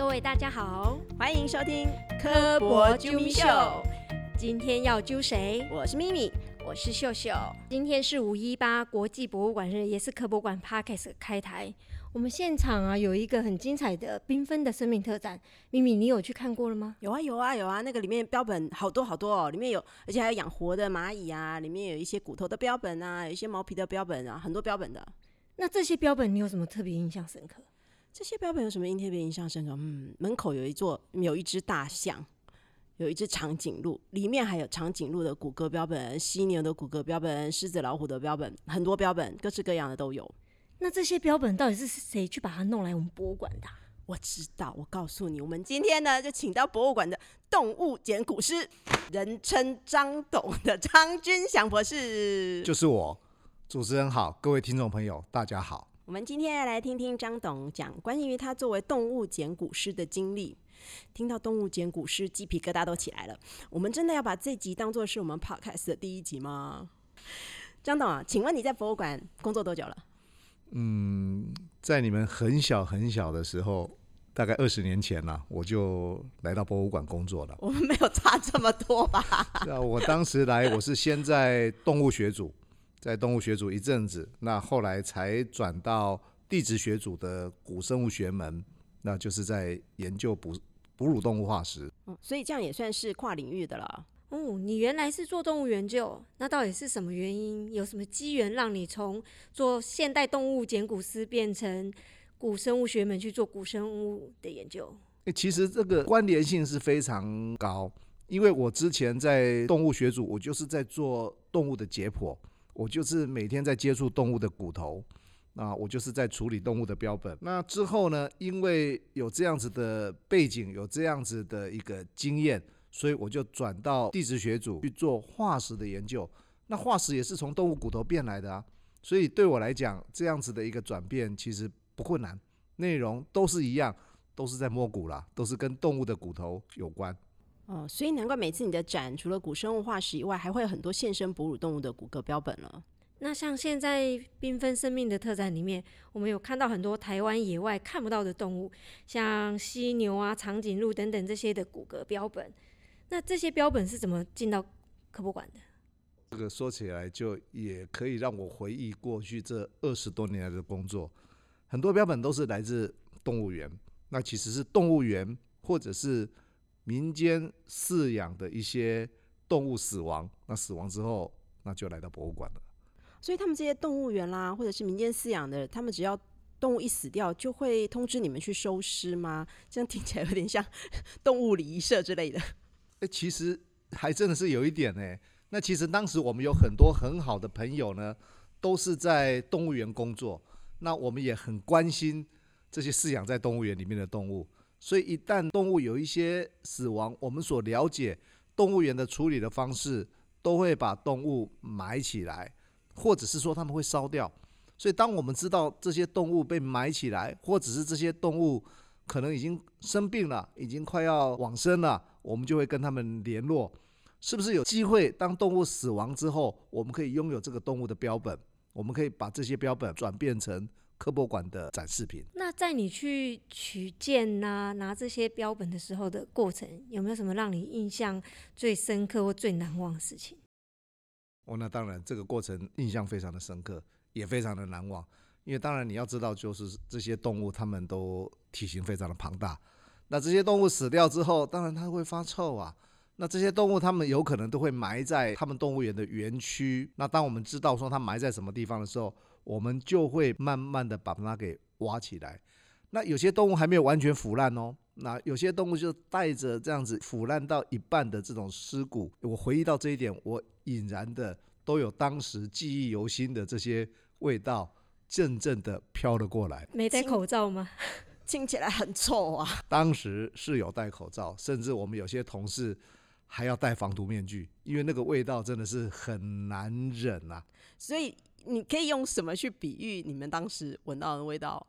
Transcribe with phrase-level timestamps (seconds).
[0.00, 1.86] 各位大家好，欢迎收听
[2.18, 3.46] 科博啾咪秀。
[4.38, 5.68] 今天要揪谁？
[5.70, 6.32] 我是咪咪，
[6.66, 7.30] 我是秀秀。
[7.68, 11.72] 今天是五一八国际博物馆日，也是科博馆 Parkes 开台。
[12.14, 15.38] 我们现场啊有一个很精彩的缤纷的生命特展，
[15.68, 16.96] 咪咪，你有去看过了吗？
[17.00, 25.06] 有啊有啊有啊，那个里面标本好多好多哦，里面有，而且还有养活的蚂蚁啊，里面有一些骨头的标本啊，有一些毛皮的标本啊，很多标本的。
[25.56, 27.56] 那这些标本你有什么特别印象深刻？
[28.12, 29.74] 这些标本有什么印特别印象深刻？
[29.78, 32.24] 嗯，门口有一座有一只大象，
[32.96, 40.28] 有一只长颈鹿，里面还有长颈鹿的骨骼标本、犀牛的骨骼标本、狮子老虎的标本，很多标本，各式各样的都有。
[40.80, 43.68] 那这些标本到底是谁去把它弄来我们博物馆的？
[44.06, 48.68] 我知道，我告诉你，我们今天呢就请到博物馆的动物捡骨师，
[49.12, 53.20] 人称张董的张君祥博士，就是我。
[53.68, 55.89] 主持人好，各位听众朋友，大家好。
[56.10, 60.58] 我们今天要来听听张董讲关于他作为动物捡骨师的经历。
[61.14, 63.38] 听到动物捡骨师，鸡皮疙瘩都起来了。
[63.70, 66.90] 我们真的要把这集当做是我们 podcast 的第一集吗？
[67.84, 69.96] 张董啊，请问你在博物馆工作多久了？
[70.72, 73.88] 嗯，在你们很小很小的时候，
[74.34, 77.56] 大概二十年前呢，我就来到博物馆工作了。
[77.60, 79.22] 我们没有差这么多吧？
[79.62, 82.52] 是啊，我当时来，我是先在动物学组，
[83.00, 88.62] 在动物学组一阵子，那后来才转到地质学组的古生物学门，
[89.02, 90.54] 那就是在研究哺
[90.96, 91.90] 哺乳动物化石。
[92.06, 94.06] 嗯，所以这样也算是跨领域的了。
[94.28, 97.72] 哦，你原来是做动物研究，那到底是什么原因？
[97.72, 99.20] 有什么机缘让你从
[99.52, 101.92] 做现代动物简古师变成
[102.38, 104.94] 古生物学门去做古生物的研究？
[105.24, 107.90] 诶，其实这个关联性是非常高，
[108.28, 112.36] 因为我之前在动物学组，我就是在做动物的解剖，
[112.80, 115.04] 我就是每天在接触动物的骨头，
[115.54, 117.36] 啊，我就是在处理动物的标本。
[117.42, 122.62] 那之后呢，因为有这样子的背景，有这样子的一个经验。
[122.92, 126.28] 所以我就转到地质学组去做化石的研究。
[126.66, 128.64] 那化石也是从动物骨头变来的啊，
[129.02, 132.36] 所以对我来讲，这样子的一个转变其实不困难，
[132.76, 133.94] 内容都是一样，
[134.34, 137.16] 都是在摸骨啦，都是跟动物的骨头有关。
[137.70, 142.82] 哦，所以难怪每次你的展除了古生物化石以外，还会有很多现生哺乳动物的骨骼标本了。
[143.20, 145.82] 那像现在缤纷生命的特展里面，
[146.12, 148.72] 我们有看到很多台湾野外看不到的动物，
[149.06, 152.52] 像犀牛啊、长颈鹿等等这些的骨骼标本。
[153.10, 154.60] 那这些标本是怎么进到
[155.12, 155.60] 科博馆的？
[156.32, 161.08] 这个说起来就也可以让我回忆过去这二十多年来的工作。
[161.68, 162.92] 很多标本都是来自
[163.22, 163.70] 动物园，
[164.08, 166.28] 那其实是动物园或者是
[166.84, 169.08] 民间饲养的一些
[169.48, 171.32] 动物死亡，那死亡之后，
[171.62, 172.60] 那就来到博物馆了。
[173.20, 176.18] 所以他们这些动物园啦，或者是民间饲养的，他们只要
[176.58, 179.46] 动物一死掉，就会通知你们去收尸吗？
[179.68, 180.64] 这样听起来有点像
[181.22, 182.40] 动物礼仪社之类的。
[183.00, 183.58] 哎，其实
[183.92, 185.16] 还真的是有一点呢。
[185.50, 188.14] 那其实当时我们有很多很好的朋友呢，
[188.60, 190.40] 都是在动物园工作。
[190.78, 192.26] 那我们也很关心
[192.70, 194.48] 这些饲养在动物园里面的动物。
[194.80, 198.18] 所以一旦动物有一些死亡，我们所了解
[198.56, 200.08] 动物园的处理的方式，
[200.42, 202.50] 都会把动物埋起来，
[202.94, 204.30] 或者是说他们会烧掉。
[204.78, 208.64] 所以当我们知道这些动物被埋起来，或者是这些动物
[209.06, 212.02] 可能已经生病了，已经快要往生了。
[212.22, 213.70] 我们就会跟他们联络，
[214.20, 215.10] 是不是有机会？
[215.12, 218.38] 当动物死亡之后，我们可以拥有这个动物的标本，
[218.72, 220.66] 我们可以把这些标本转变成
[221.00, 222.22] 科博馆的展示品。
[222.34, 228.22] 那在你去取件呐、拿这些标本的时候的过程，有没有什么让你印象
[228.54, 230.36] 最深刻或最难忘的事情？
[231.46, 235.02] 哦，那当然，这个过程印象非常的深刻，也非常的难忘。
[235.44, 239.58] 因为当然你要知道，就是这些动物它们都体型非常的庞大。
[240.08, 242.76] 那这些动物死掉之后，当然它会发臭啊。
[243.16, 246.90] 那这些动物它们有可能都会埋在他们动物园的园区。
[246.96, 249.14] 那当我们知道说它埋在什么地方的时候，
[249.50, 252.40] 我们就会慢慢的把它给挖起来。
[252.90, 254.76] 那有些动物还没有完全腐烂哦。
[254.94, 259.12] 那有些动物就带着这样子腐烂到一半的这种尸骨。
[259.22, 263.88] 我回忆到这一点，我隐然的都有当时记忆犹新的这些
[264.20, 264.72] 味道，
[265.08, 266.68] 阵阵的飘了过来。
[266.72, 267.68] 没戴口罩吗？
[268.28, 269.48] 听起来很臭啊！
[269.66, 272.78] 当时是有戴口罩，甚至我们有些同事
[273.26, 277.44] 还要戴防毒面具，因为那个味道真的是很难忍啊。
[277.76, 278.14] 所以
[278.44, 281.66] 你可以用什么去比喻你们当时闻到的味道？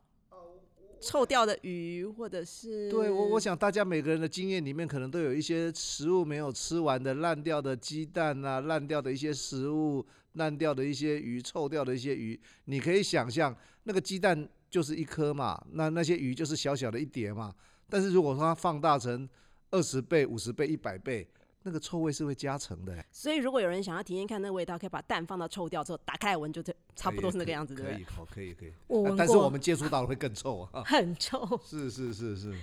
[0.99, 2.89] 臭掉的鱼，或者是……
[2.91, 12.39] 对我，我想大家每个人的经验里面，可能都有一些食物没有吃完的烂掉的鸡蛋啊，烂掉的一些食物，烂掉的一些鱼，臭掉的一些鱼。
[12.65, 14.49] 你可以想象那个鸡蛋。
[14.71, 17.53] 就是一颗嘛，那那些鱼就是小小的一碟嘛，
[17.89, 19.27] 但是如果说它放大成
[19.69, 21.27] 二十倍、五十倍、一百倍，
[21.63, 23.03] 那个臭味是会加成的。
[23.11, 27.95] 所以如果有人想要体验看那个味道，可以把蛋放到臭掉之后，打开来闻，就这差不多是那个样子，对不对？
[27.95, 28.73] 可以，好，可以，可以。
[28.87, 30.83] 我闻但是我过，们接触到的会更臭啊！
[30.83, 31.59] 很臭。
[31.63, 32.53] 是是是是。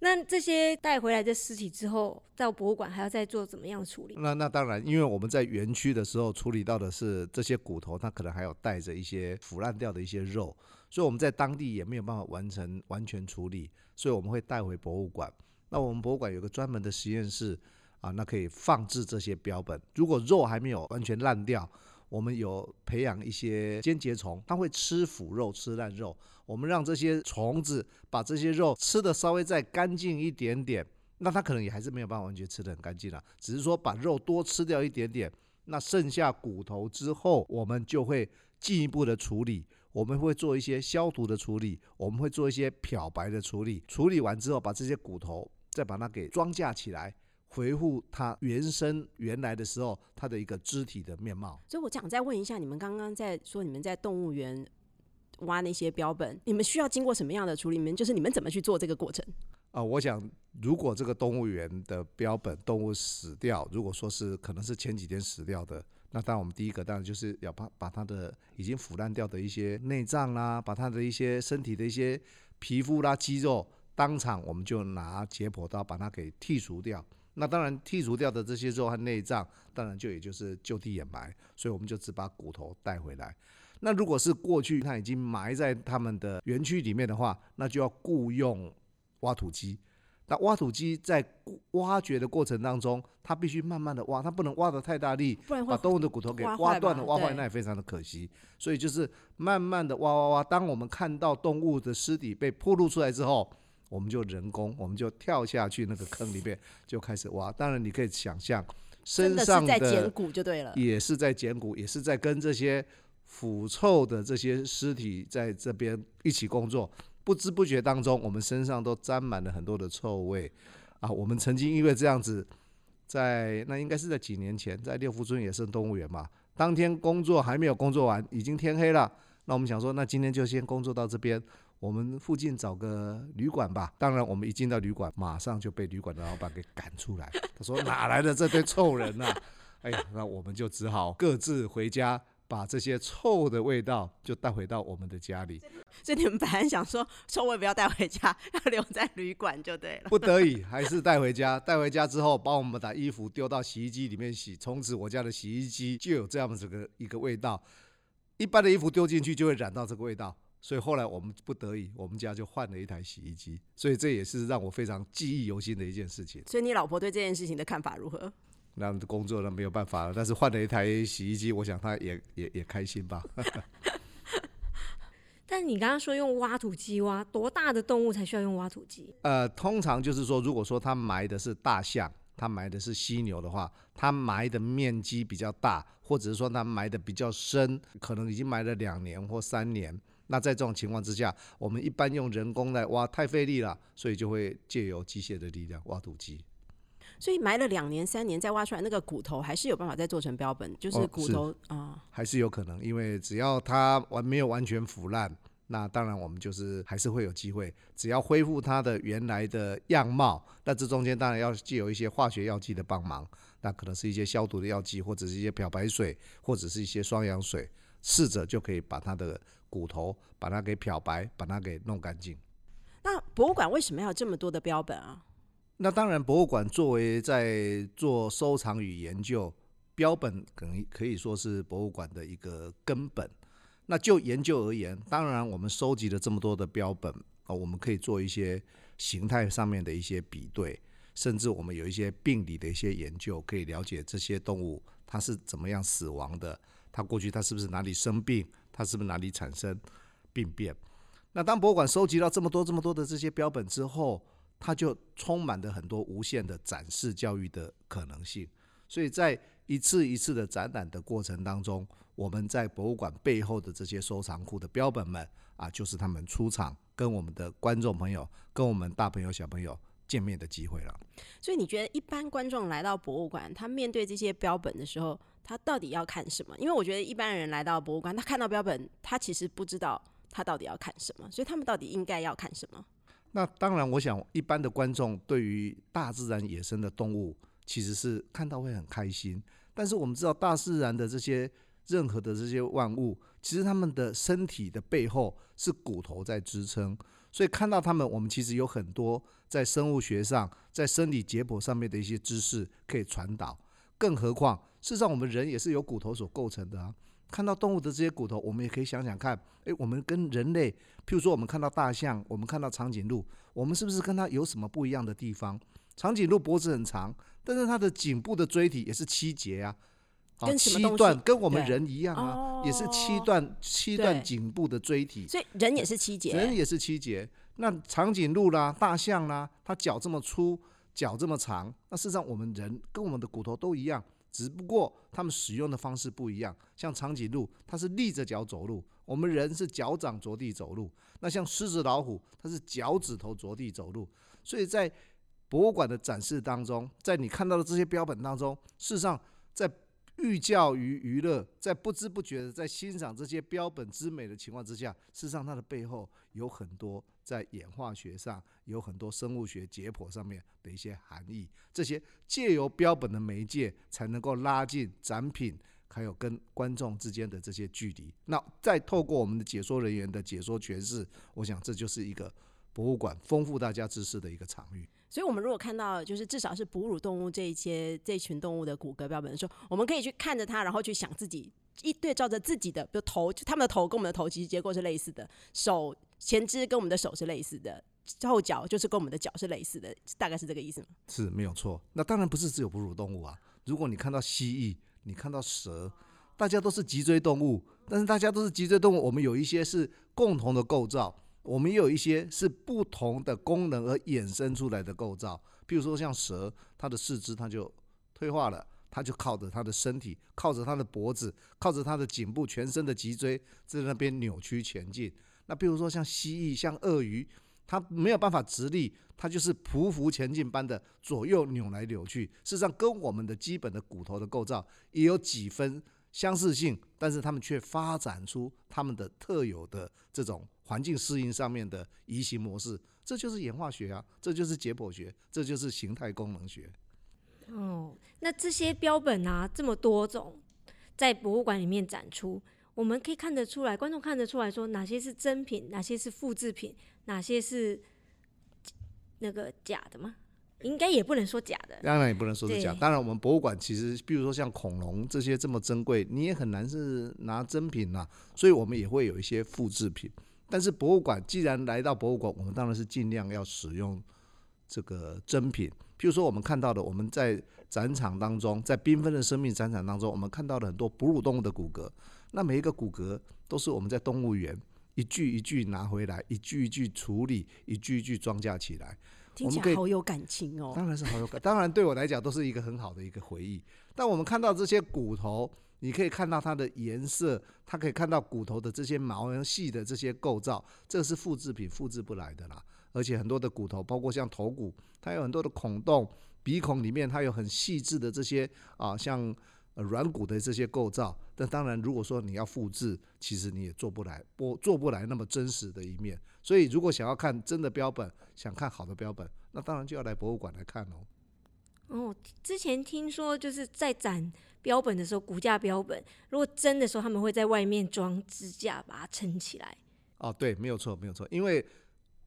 [0.00, 4.14] 那这些带回来的尸体之后，到博物馆还要再做怎么样的处理？
[4.16, 10.56] 那那当然，因为我们在园区的时候处理到的是这些骨头，它可能还有带着一些腐烂掉的一些肉，
[10.88, 15.32] 所以我们在当地也没有办法完成完全处理，所以我们会带回博物馆。
[15.68, 17.58] 那我们博物馆有个专门的实验室
[18.00, 19.80] 啊，那可以放置这些标本。
[19.94, 21.68] 如果肉还没有完全烂掉，
[22.08, 26.16] 我们有培养一些间节虫，它会吃腐肉、吃烂肉。
[26.46, 30.86] 我们让这些虫子把这些肉吃的稍微再干净一点点，
[31.18, 35.30] 那它可能也还是没有办法完全吃的很干净了，只是说把肉多吃掉一点点，
[35.66, 38.26] 那剩下骨头之后，我们就会
[38.58, 39.66] 进一步的处理。
[39.92, 43.82] 我们会做一些消毒的处理，我们会做一些漂白的处理。
[43.88, 47.12] 处理完之后，把这些骨头再把它给装架起来，
[47.48, 51.60] 回复它原生原来的时候它的一个肢体的面貌。
[51.68, 54.66] 所以我想再问一下，你们刚刚在说你们在动物园
[55.40, 57.78] 挖那些标本，你们需要经过什么样的处理？
[57.78, 59.24] 你们就是你们怎么去做这个过程？
[59.70, 60.28] 啊、我想
[60.60, 72.20] 如果这个动物园的标本动物死掉，如果说是可能是前几天死掉的，那当然我们第一个当然就是要把把它的已经腐烂掉的一些内脏啦，把它的一些身体的一些
[72.58, 73.64] 皮肤啦、肌肉，
[73.94, 77.04] 当场我们就拿解剖刀把它给剔除掉。
[77.38, 83.34] 那当然剔除掉的这些肉和内脏，当然就也就是就地掩埋，所以我们就只把骨头带回来。
[83.80, 88.74] 那如果是过去它已经埋在他们的园区里面的话，那就要雇用
[89.20, 89.78] 挖土机。
[90.30, 91.24] 那挖土机在
[91.70, 98.28] 挖掘的过程当中，它必须慢慢的挖，它不能挖得太大力，把动物的骨头给挖断了、挖坏，那也非常的可惜。
[98.58, 103.50] 所以就是慢慢的挖挖挖，当我们看到动物的尸体被暴露出来之后，
[103.88, 107.50] 我们就人工，我们就跳下去那个坑里面就开始挖。
[107.52, 108.64] 当然你可以想象，
[109.04, 110.72] 身上是在捡骨就对了。
[110.76, 112.84] 也是在捡骨，也是在跟这些
[113.26, 116.90] 腐臭的这些尸体在这边一起工作。
[117.24, 120.50] 不知不觉当中，我们身上都沾满了很多的臭味
[121.00, 121.10] 啊！
[121.10, 122.46] 我们曾经因为这样子，
[123.06, 126.26] 在那应该是在几年前，在六福村野生动物园嘛，
[126.56, 129.12] 当天工作还没有工作完，已经天黑了。
[129.44, 131.42] 那我们想说，那今天就先工作到这边，
[131.80, 133.92] 我们附近找个旅馆吧。
[133.98, 137.30] 当然，我们一进到旅馆，马上就被旅馆的老板给赶出来。
[137.54, 139.32] 他说：“哪来的这堆臭人呐、
[139.82, 145.60] 哎呀，那我们就只好各自回家，把这些臭的味道就带回到我们的家里。
[146.02, 150.08] 所以你们本来想说臭味不要带回家，要留在旅馆就对了。
[150.08, 151.60] 不得已还是带回家。
[151.60, 154.56] 带回家之后，把我们把衣服丢到洗衣机里面洗。
[154.56, 157.62] 从此我家的洗衣机就有这样子个一个味道。
[158.36, 163.60] 一般的衣服丢进去就会染到这个味道，所以后来我们不得已，我们家就换了一台洗衣机。
[163.76, 166.42] 所以这也是让我非常记忆犹新的一件事情。
[166.46, 168.32] 所以你老婆对这件事情的看法如何？
[168.74, 173.22] 那工作呢没有办法了，但是换了一台洗衣机，我想她也也也开心吧。
[175.50, 179.14] 但你刚刚说用挖土机挖，多大的动物才需要用挖土机？
[179.22, 189.98] 呃，通常就是说，如果说他埋的是大象，他埋的是犀牛的话，他埋的面积比较大，或者是说他埋的比较深，可能已经埋了两年或三年。
[190.28, 196.42] 那在这种情况之下，我们一般用人工来挖太费力了，所以就会借由机械的力量挖土机。
[197.18, 213.28] 所以埋了两年三年再挖出来那个骨头，还是有办法再做成标本，就是骨头啊、还是有可能，因为只要它完没有完全腐烂，那当然我们就是还是会有机会，只要恢复它的原来的样貌，那这中间当然要借由一些化学药剂的帮忙，
[213.62, 217.68] 那可能是一些消毒的药剂，或者是一些漂白水，或者是一些双氧水，
[218.08, 219.38] 试着就可以把它的
[219.68, 222.34] 骨头把它给漂白，把它给弄干净。
[223.04, 225.22] 那博物馆为什么要这么多的标本啊？
[225.76, 229.52] 那当然，博物馆作为在做收藏与研究，
[229.94, 233.30] 标本可能可以说是博物馆的一个根本。
[233.84, 237.12] 那就研究而言，当然我们收集了这么多的标本
[237.42, 238.60] 啊，我们可以做一些
[238.96, 240.80] 形态上面的一些比对，
[241.14, 246.58] 甚至我们有一些病理的一些研究，可以了解这些动物它是怎么样死亡的，
[246.90, 249.78] 他过去他是不是哪里生病，他是不是哪里产生
[250.32, 250.74] 病变。
[251.32, 254.20] 那当博物馆收集到这么多这么多的这些标本之后，
[254.58, 258.48] 它就充满了很多无限的展示教育的可能性。
[258.88, 269.78] 所以在一次一次的展览的过程当中，我们在博物馆背后的这些收藏库的标本们啊，就是他们出场跟我们的观众朋友、跟我们大朋友小朋友
[270.08, 271.00] 见面的机会了。
[271.40, 276.54] 所以你觉得一般观众来到博物馆，他面对这些标本的时候，他到底要看什么？
[276.58, 279.98] 因为我觉得一般人来到博物馆，他看到标本，他其实不知道
[280.30, 282.84] 他到底要看什么，所以他们到底应该要看什么？
[283.32, 289.42] 那当然，我想一般的观众对于大自然野生的动物，其实是看到会很开心。
[289.72, 291.50] 但是我们知道，大自然的这些
[291.86, 296.94] 任何的这些万物，其实他们的身体的背后是骨头在支撑，
[297.32, 303.58] 所以看到他们，我们其实有很多在生物学上、在生理解剖上面的一些知识可以传导。
[303.96, 306.94] 更何况，事实上我们人也是由骨头所构成的啊。
[307.30, 310.70] 看到动物的这些骨头，我们也可以想想看，诶，我们跟人类，
[311.06, 315.60] 譬如说我们看到大象，我们看到长颈鹿，我们是不是跟它有什么不一样的地方？
[315.94, 319.76] 长颈鹿脖子很长，但是它的颈部的椎体也是七节啊，
[320.38, 327.28] 跟七段，跟我们人一样啊，也是七段七段颈部的椎体，所以人也是七节，人也是七节。
[327.56, 330.58] 那长颈鹿啦、大象啦，它脚这么粗，
[330.94, 336.54] 脚这么长，那事实上我们人跟我们的骨头都一样，只不过他们使用的方式不一样。
[336.76, 340.90] 像长颈鹿，它是立着脚走路；我们人是脚掌着地走路。
[341.20, 344.08] 那像狮子、老虎，它是脚趾头着地走路。
[344.44, 344.90] 所以在
[345.48, 349.20] 博物馆的展示当中，在你看到的这些标本当中，事实上
[349.52, 349.70] 在
[350.18, 361.48] 寓教于娱乐，在不知不觉的在欣赏这些标本之美的情况之下，事实上它的背后有很多在演化学上，有很多生物学解剖上面的一些含义。
[361.72, 365.56] 这些借由标本的媒介，才能够拉近展品
[365.86, 368.12] 还有跟观众之间的这些距离。
[368.24, 372.32] 那再透过我们的解说人员的解说诠释，我想这就是一个
[372.72, 374.88] 博物馆丰富大家知识的一个场域。
[375.10, 381.50] 所以，我们如果看到就是至少是哺乳动物这一些这一群动物的骨骼标本的时候，我们可以去看着它，然后去想自己
[381.82, 387.82] 一对照着自己的，比如头，就他们的头跟我们的头其实结构是类似的，手前肢跟我们的手是类似的，
[388.24, 390.86] 后脚就是跟我们的脚是类似的，大概是这个意思吗？
[391.08, 391.80] 是没有错。
[391.92, 393.38] 那当然不是只有哺乳动物啊。
[393.64, 395.90] 如果你看到蜥蜴，你看到蛇，
[396.36, 401.14] 大家都是脊椎动物，但是大家都是脊椎动物，我们有一些是共同的构造，
[401.48, 405.40] 我们也有一些是不同的功能而衍生出来的构造。
[405.66, 407.72] 譬如说像蛇，它的四肢它就
[408.14, 408.66] 退化了。
[408.90, 415.12] 它就靠着它的身体，靠着它的脖子，靠着它的颈部，全身的脊椎在那边扭曲前进。
[415.44, 417.28] 那比如说像蜥蜴、像鳄鱼，
[417.66, 422.24] 它没有办法直立，它就是匍匐前进般的左右扭来扭去。
[422.42, 432.78] 事实上，跟我们的基本的骨头的构造也有几分相似性，但是它们却发展出它们的特有的这种环境适应上面的移行模式。
[433.02, 436.70] 这就是演化学啊，这就是解剖学，这就是形态功能学。
[437.46, 440.38] 哦，那这些标本啊，这么多种，
[440.94, 442.42] 在博物馆里面展出，
[442.74, 447.80] 我们可以看得出来，观众看得出来说哪些是真品，哪些是复制品，哪些是
[449.20, 450.16] 那个假的吗？
[450.62, 451.80] 应该也不能说假的。
[451.82, 452.74] 当然也不能说是假。
[452.74, 460.10] 当然，我们博物馆其实，比如说像恐龙这些这么珍贵，你也很难是拿真品呐、所以我们也会有一些复制品。
[460.48, 464.02] 但是博物馆既然来到博物馆，我们当然是尽量要使用
[464.66, 465.68] 这个真品。
[465.98, 471.90] 譬如说，我们看到的，我们在展场当中，在缤纷的生命展场当中，我们看到了很多哺乳动物的骨骼。
[472.30, 474.56] 那每一个骨骼都是我们在动物园
[474.94, 478.96] 一具一具拿回来，一具一具处理，一具一具装架起来。
[479.34, 480.72] 听起来好有感情哦。
[480.74, 483.62] 当然是好有感，当然对我来讲都是一个很好的一个回忆。
[483.94, 485.50] 但我们看到这些骨头，
[485.80, 492.62] 你可以看到它的颜色，它可以看到骨头的这些毛细的这些构造，这是复制品，复制不来的啦。
[492.92, 496.10] 而且很多的骨头，包括像头骨，它有很多的孔洞，
[496.42, 499.34] 鼻孔里面它有很细致的这些啊，像
[499.74, 501.16] 软骨的这些构造。
[501.36, 506.18] 但当然，如果说你要复制，其实你也做不来，不做不来那么真实的一面。
[506.42, 511.06] 所以，如果想要看真的标本，想看好的标本，那当然就要来博物馆来看哦。
[511.88, 514.32] 哦，之前听说就是在展
[514.68, 519.74] 标本的时候，骨架标本如果真的时候，他们会在外面装支架把它撑起来。
[520.18, 521.64] 哦，对，没有错，没有错，因为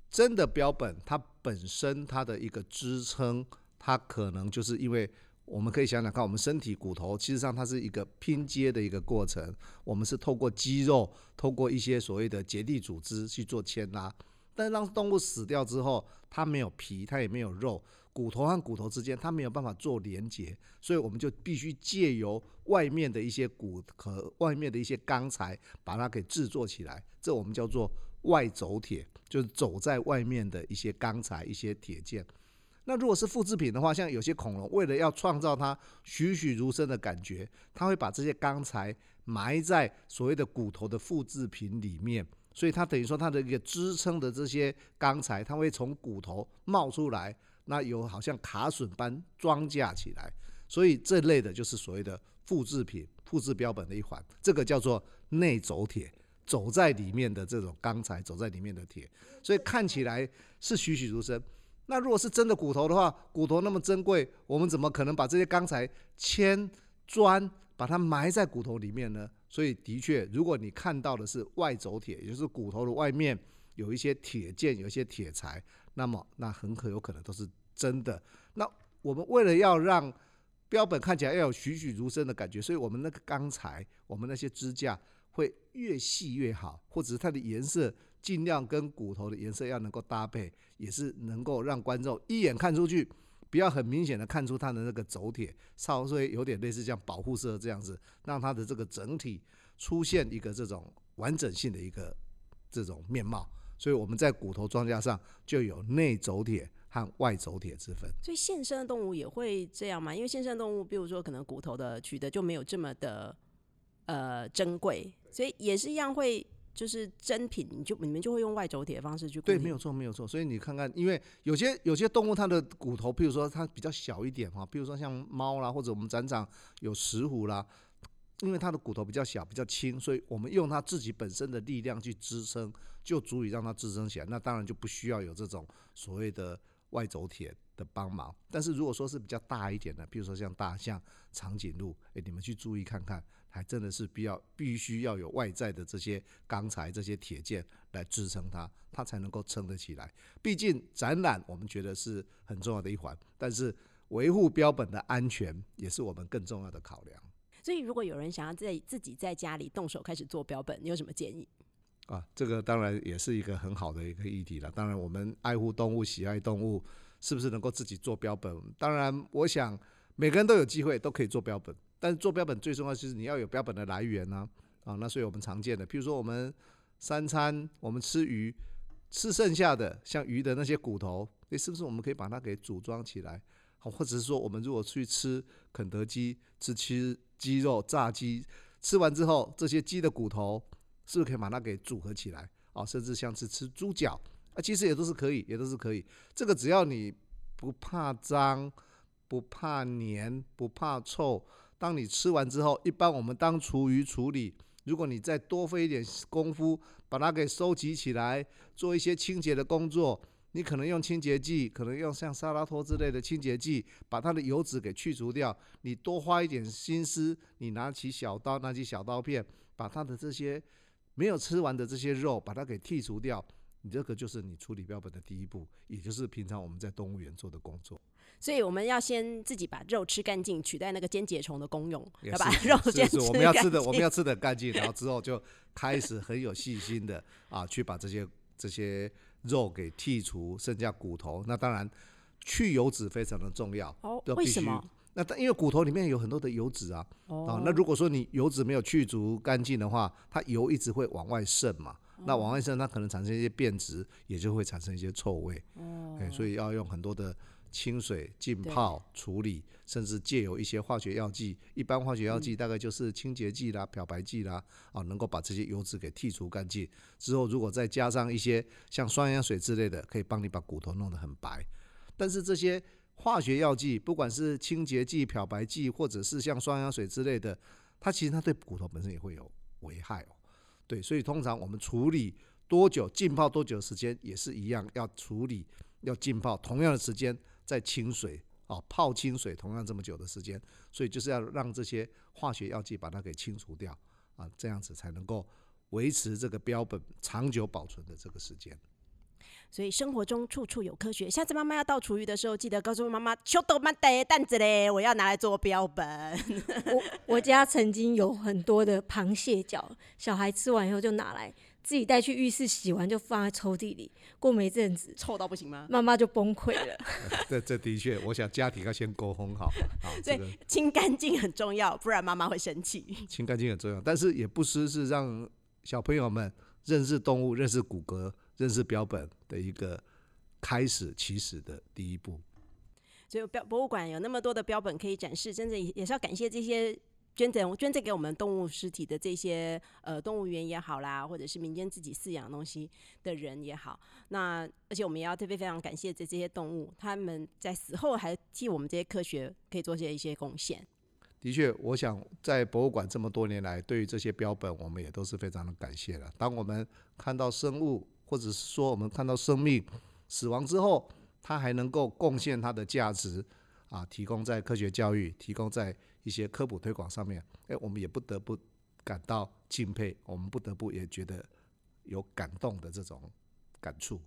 [0.10, 3.46] 真的标本它本身它的一个支撑，
[3.78, 5.08] 它可能就是因为
[5.46, 11.08] 我们可以想想看，我们身体骨头其实上它是一个拼接的一个过程，我们是透过肌肉，
[11.38, 14.12] 透过一些所谓的结缔组织去做牵拉，
[14.56, 17.84] 但是当动物死掉之后，它没有皮，它也没有肉。
[18.14, 27.02] 骨头和骨头之间，它没有办法做连接，所以我们就必须借由外面的一些骨和外面的一些钢材，把它给制作起来。
[27.22, 27.90] 这我们叫做
[28.24, 32.26] 外走铁，就是走在外面的一些钢材、一些铁件。
[32.84, 47.34] 那如果是复制品的话，像有些恐龙，为了要创造它栩栩如生的感觉，它会把这些钢材埋在所谓的骨头的复制品里面，所以它等于说它的一个支撑的这些钢材，它会从骨头冒出来。
[47.72, 50.30] 那有好像卡榫般装架起来，
[50.68, 56.14] 所以这类的就是所谓的复制品、复制标本的一环，这个叫做内走铁。
[56.44, 59.10] 走在里面的这种钢材，走在里面的铁，
[59.42, 60.28] 所以看起来
[60.60, 61.42] 是栩栩如生。
[61.86, 65.88] 那如果是真的骨头的话，骨头那么珍贵，我们怎么可能把这些钢材
[66.18, 66.70] 铅
[67.08, 69.30] 砖把它埋在骨头里面呢？
[69.48, 73.38] 所以的确，如果你看到的是外走铁，也就是骨头的外面
[73.76, 75.64] 有一些铁件，有一些铁材，
[75.94, 77.48] 那么那很可有可能都是
[77.82, 78.22] 真的。
[78.54, 78.70] 那
[79.02, 80.14] 我们为了要让
[80.70, 85.00] 标本看起来要有栩栩如生的感觉，所以我们那个钢材，我们那些支架
[85.32, 93.10] 会越细越好，或者是它的颜色尽量跟骨头的颜色要能够搭配，也是能够让观众一眼看出去，
[93.50, 99.42] 不要很明显的看出它的那个轴铁，稍微有点类似像保护色这样子，让它的这个整体
[99.80, 102.16] 出现一个这种完整性的一个
[102.70, 103.50] 这种面貌。
[103.78, 106.70] 所以我们在骨头装架上就有内轴铁。
[106.94, 110.14] 和外走铁之分，所以现生的动物也会这样吗？
[110.14, 113.34] 因为现生动物，比如说可能骨头的取得就没有这么的
[114.08, 120.28] 呃珍贵，所以也是一样会就是真品，你就你们就会用外走铁的方式去对，没有错，没有错。
[120.28, 126.46] 所以你看看，因为有些有些动物它的骨头，譬如说它比较小一点哈，比如说像猫啦，或者我们展场
[126.82, 127.66] 有石虎啦，
[128.42, 134.26] 因为它的骨头比较小、比较轻，所以我们用它自己本身的力量去支撑，就足以让它支撑起来。
[134.26, 136.60] 那当然就不需要有这种所谓的。
[136.92, 150.14] 外走铁的帮忙，但是如果说是比较大一点的，比如说像大象、长颈鹿，哎，你们去注意看看，还真的是必要必须要有外在的这些钢材、这些铁件来支撑它，它才能够撑得起来。
[150.42, 153.76] 毕竟展览我们觉得是很重要的一环，但是
[154.10, 157.22] 维护标本的安全也是我们更重要的考量。
[157.64, 161.48] 所以，如果有人想要在自己在家里动手开始做标本，你有什么建议？
[162.12, 164.70] 啊，这个当然也是一个很好的一个议题了。
[164.70, 166.84] 当然，我们爱护动物、喜爱动物，
[167.22, 168.54] 是不是能够自己做标本？
[168.78, 169.80] 当然，我想
[170.18, 171.74] 每个人都有机会都可以做标本。
[172.02, 174.50] 但是做标本最重要就是你要有标本的来源呢。
[174.84, 176.54] 啊，那所以我们常见的，譬如说我们
[177.00, 178.54] 三餐我们吃鱼，
[179.10, 183.42] 吃剩下的像鱼的那些骨头，诶，是不是我们可以把它给组装起来？
[183.78, 188.46] 好，或者是说我们如果去吃肯德基吃吃鸡肉炸鸡，
[188.82, 190.62] 吃完之后这些鸡的骨头。
[191.06, 192.86] 是不是可以把它给组合起来啊？
[192.86, 194.20] 甚至像是吃猪脚
[194.54, 196.06] 啊，其实也都是可以，也都是可以。
[196.34, 197.14] 这个只要你
[197.56, 198.72] 不怕脏、
[199.28, 201.46] 不怕黏、不怕臭，
[201.78, 204.54] 当你吃完之后，一般我们当厨余处理，
[204.86, 210.22] 如果你再多费一点功夫，把它给收集起来，做一些清洁的工作，
[210.54, 215.56] 你可能用清洁剂，可能用像沙拉托之类的清洁剂，把它的油脂给去除掉。
[215.82, 220.62] 你多花一点心思，你拿起小刀，拿起小刀片，把它的这些。
[221.22, 223.46] 没有吃完的这些肉，把它给剔除掉，
[223.84, 228.02] 你这个就是你处理标本的第一步，也就是平常我们在动物园做的工作。
[228.40, 235.40] 所以我们要先自己把肉吃干净，取代那个间节虫的功用，要把 肉先吃我们要吃的，我们要吃的干净，然后之后就
[235.76, 239.12] 开始很有细心的啊，去把这些这些
[239.44, 241.46] 肉给剔除，剩下骨头。
[241.48, 241.88] 那当然
[242.40, 244.20] 去油脂非常的重要哦。
[244.36, 244.84] 为什么？
[245.14, 255.62] 那但因为骨头里面有很多的油脂啊，啊，那如果说你油脂没有去除干净的话，它油一直会往外渗嘛，那往外渗，它可能产生一些变质，也就会产生一些臭味。
[255.74, 257.36] 哦，所以要用很多的
[257.72, 266.88] 清水浸泡处理，甚至借由一些化学药剂，一般化学药剂大概就是清洁剂啦、漂白剂啦，啊，能够把这些油脂给剔除干净。
[267.20, 271.62] 之后如果再加上一些像双氧水之类的，可以帮你把骨头弄得很白。
[272.16, 272.82] 但是这些。
[273.22, 277.56] 化学药剂，不管是清洁剂、漂白剂，或者是像双氧水之类的，
[278.00, 279.50] 它其实它对骨头本身也会有
[279.82, 280.36] 危害哦。
[280.88, 282.34] 对，所以通常我们处理
[282.68, 285.68] 多久、浸泡多久的时间也是一样，要处理
[286.00, 290.60] 要浸泡同样的时间在清水啊，泡清水同样这么久的时间，
[290.92, 293.96] 所以就是要让这些化学药剂把它给清除掉
[294.36, 295.48] 啊，这样子才能够
[295.92, 298.76] 维持这个标本长久保存的这个时间。
[299.72, 301.30] 所以生活中处处有科学。
[301.30, 306.06] 下次妈妈要倒厨余的时候，记得告诉妈妈：“秋豆妈的蛋子嘞， 我要拿来做标本。”
[306.94, 314.12] 我我家曾经有很多的螃蟹脚，小孩吃完以后就拿来自己带去浴室洗完，就放在抽屉里。
[314.40, 315.88] 过没阵子，臭到不行吗？
[315.90, 316.98] 妈妈就崩溃了。
[317.48, 319.68] 这这的确，我想家庭要先沟通好。
[320.02, 323.06] 好，对，清干净很重要，不然妈妈会生气。
[323.30, 325.50] 清干净很重要，但是也不失是让
[325.86, 326.52] 小朋友们
[326.84, 328.34] 认识动物、认识骨骼。
[328.58, 330.02] 认识标本的一个
[330.60, 332.40] 开始起始的第一步，
[333.28, 336.98] 所以标博物馆有那么多的标本可以展示，真的也是要感谢这些
[337.34, 342.90] 捐赠捐赠给我们动物尸体的这些呃动物园也好啦，或者是民间自己饲养东西
[343.24, 344.00] 的人也好。
[344.28, 350.86] 那而且我们也要特别非常感谢这这些动物，他们在死后还替我们这些科学可以做些一些贡献。
[351.40, 356.32] 的确，我想在博物馆这么多年来，对于这些标本，我们也都是非常的感谢了。
[356.38, 356.86] 当我们
[357.18, 359.84] 看到生物，或者是说我们看到生命
[360.30, 361.06] 死亡之后，
[361.42, 363.44] 它还能够贡献它的价值
[363.90, 368.58] 啊，提供在科学教育、提供在一些科普推广上面，哎，我们也不得不
[369.04, 371.46] 感到敬佩，我们不得不也觉得
[372.06, 373.22] 有感动的这种
[373.82, 374.18] 感触。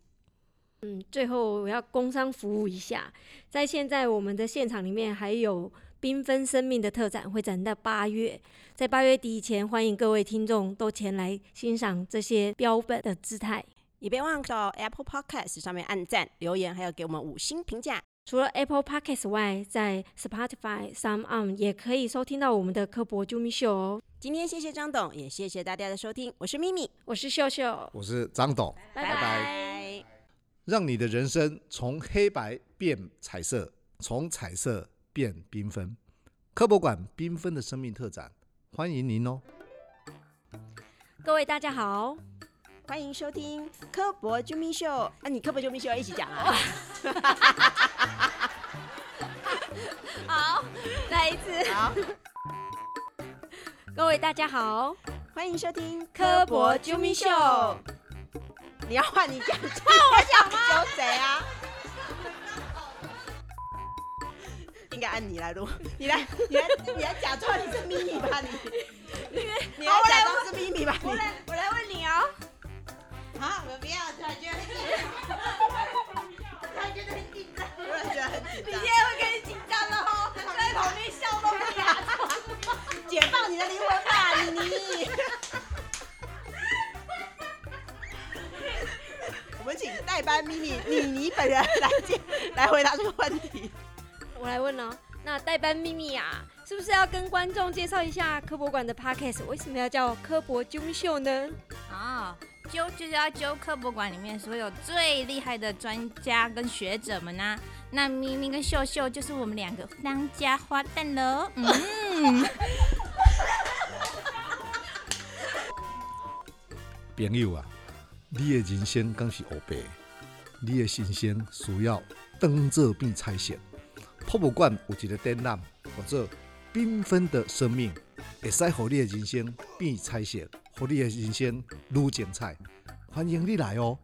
[0.83, 3.11] 嗯，最后我要工商服务一下，
[3.49, 8.39] 在现在我们的现场里面还有缤纷生命的特展会展到八月，
[8.75, 13.65] 在八月底以前，欢迎各位听众都前来欣赏这些标本的姿态。
[14.05, 18.03] 也别忘到 Apple Podcast 上面按赞、留言，还有给我们五星评价。
[18.27, 24.03] 除了 Apple Podcast 外，在 Spotify、Some On 也可以收听到我们的科博啾咪秀哦。
[24.21, 30.05] 今天谢谢张董，也谢谢大家的收听，我是咪咪，我是秀秀，我是张董，拜拜拜。
[30.67, 35.97] 让你的人生从黑白变彩色，从彩色变缤纷。
[36.53, 38.31] 科博馆缤纷的生命特展，
[38.77, 39.41] 欢迎您哦！
[41.25, 42.19] 各位大家好，
[42.87, 44.87] 欢迎收听科博啾咪秀。
[44.93, 46.55] 啊，你科博啾咪秀要一起讲啊！
[50.27, 50.63] 好，
[51.11, 51.73] 再一次。
[51.73, 51.93] 好，
[53.97, 54.95] 各位大家好，
[55.35, 57.27] 欢迎收听科博啾咪秀。
[58.87, 60.59] 你要换你讲，换我讲吗？
[60.75, 61.43] 有谁啊？
[64.93, 65.67] 应该按你来录，
[65.99, 69.41] 你来，你来，你来假装你是咪咪吧，你，
[69.79, 71.11] 你来假装是咪咪吧，你。
[73.45, 74.57] 好，我不要，突然觉得，
[76.63, 80.39] 突然觉得很紧张，突然觉得很紧张，你现在会更紧张了哦，在
[80.73, 81.83] 旁边笑都不哑。
[83.07, 85.11] 解放你的灵魂吧，妮妮。
[89.61, 92.19] 我们请代班咪咪妮妮本人来解
[92.55, 93.71] 来回答这个问题。
[94.39, 94.91] 我来问哦，
[95.23, 101.51] 那代班秘密啊，是不是要跟观众介绍一下科博馆的 podcast 为什么要叫科博啾咪秀呢？
[101.91, 102.35] 啊，
[102.71, 107.59] 揪就是要揪科博馆里面所有最厉害的专家跟学者们呐、
[107.91, 111.51] 那咪咪跟秀秀就是我们两个当家花旦喽。
[111.57, 112.43] 嗯，
[117.17, 117.65] 朋友啊，
[118.31, 119.77] 你的人生更是黑白，
[120.61, 122.03] 你的人生需要
[122.41, 123.61] 当做变彩线。
[124.27, 125.61] 博物馆有一个展览，
[125.99, 126.27] 叫做
[126.73, 127.93] “缤纷的生命”，
[128.41, 130.39] 会使互你的人生变彩色，
[130.77, 132.57] 让你的人生愈精彩。
[133.11, 133.97] 欢迎你来哦！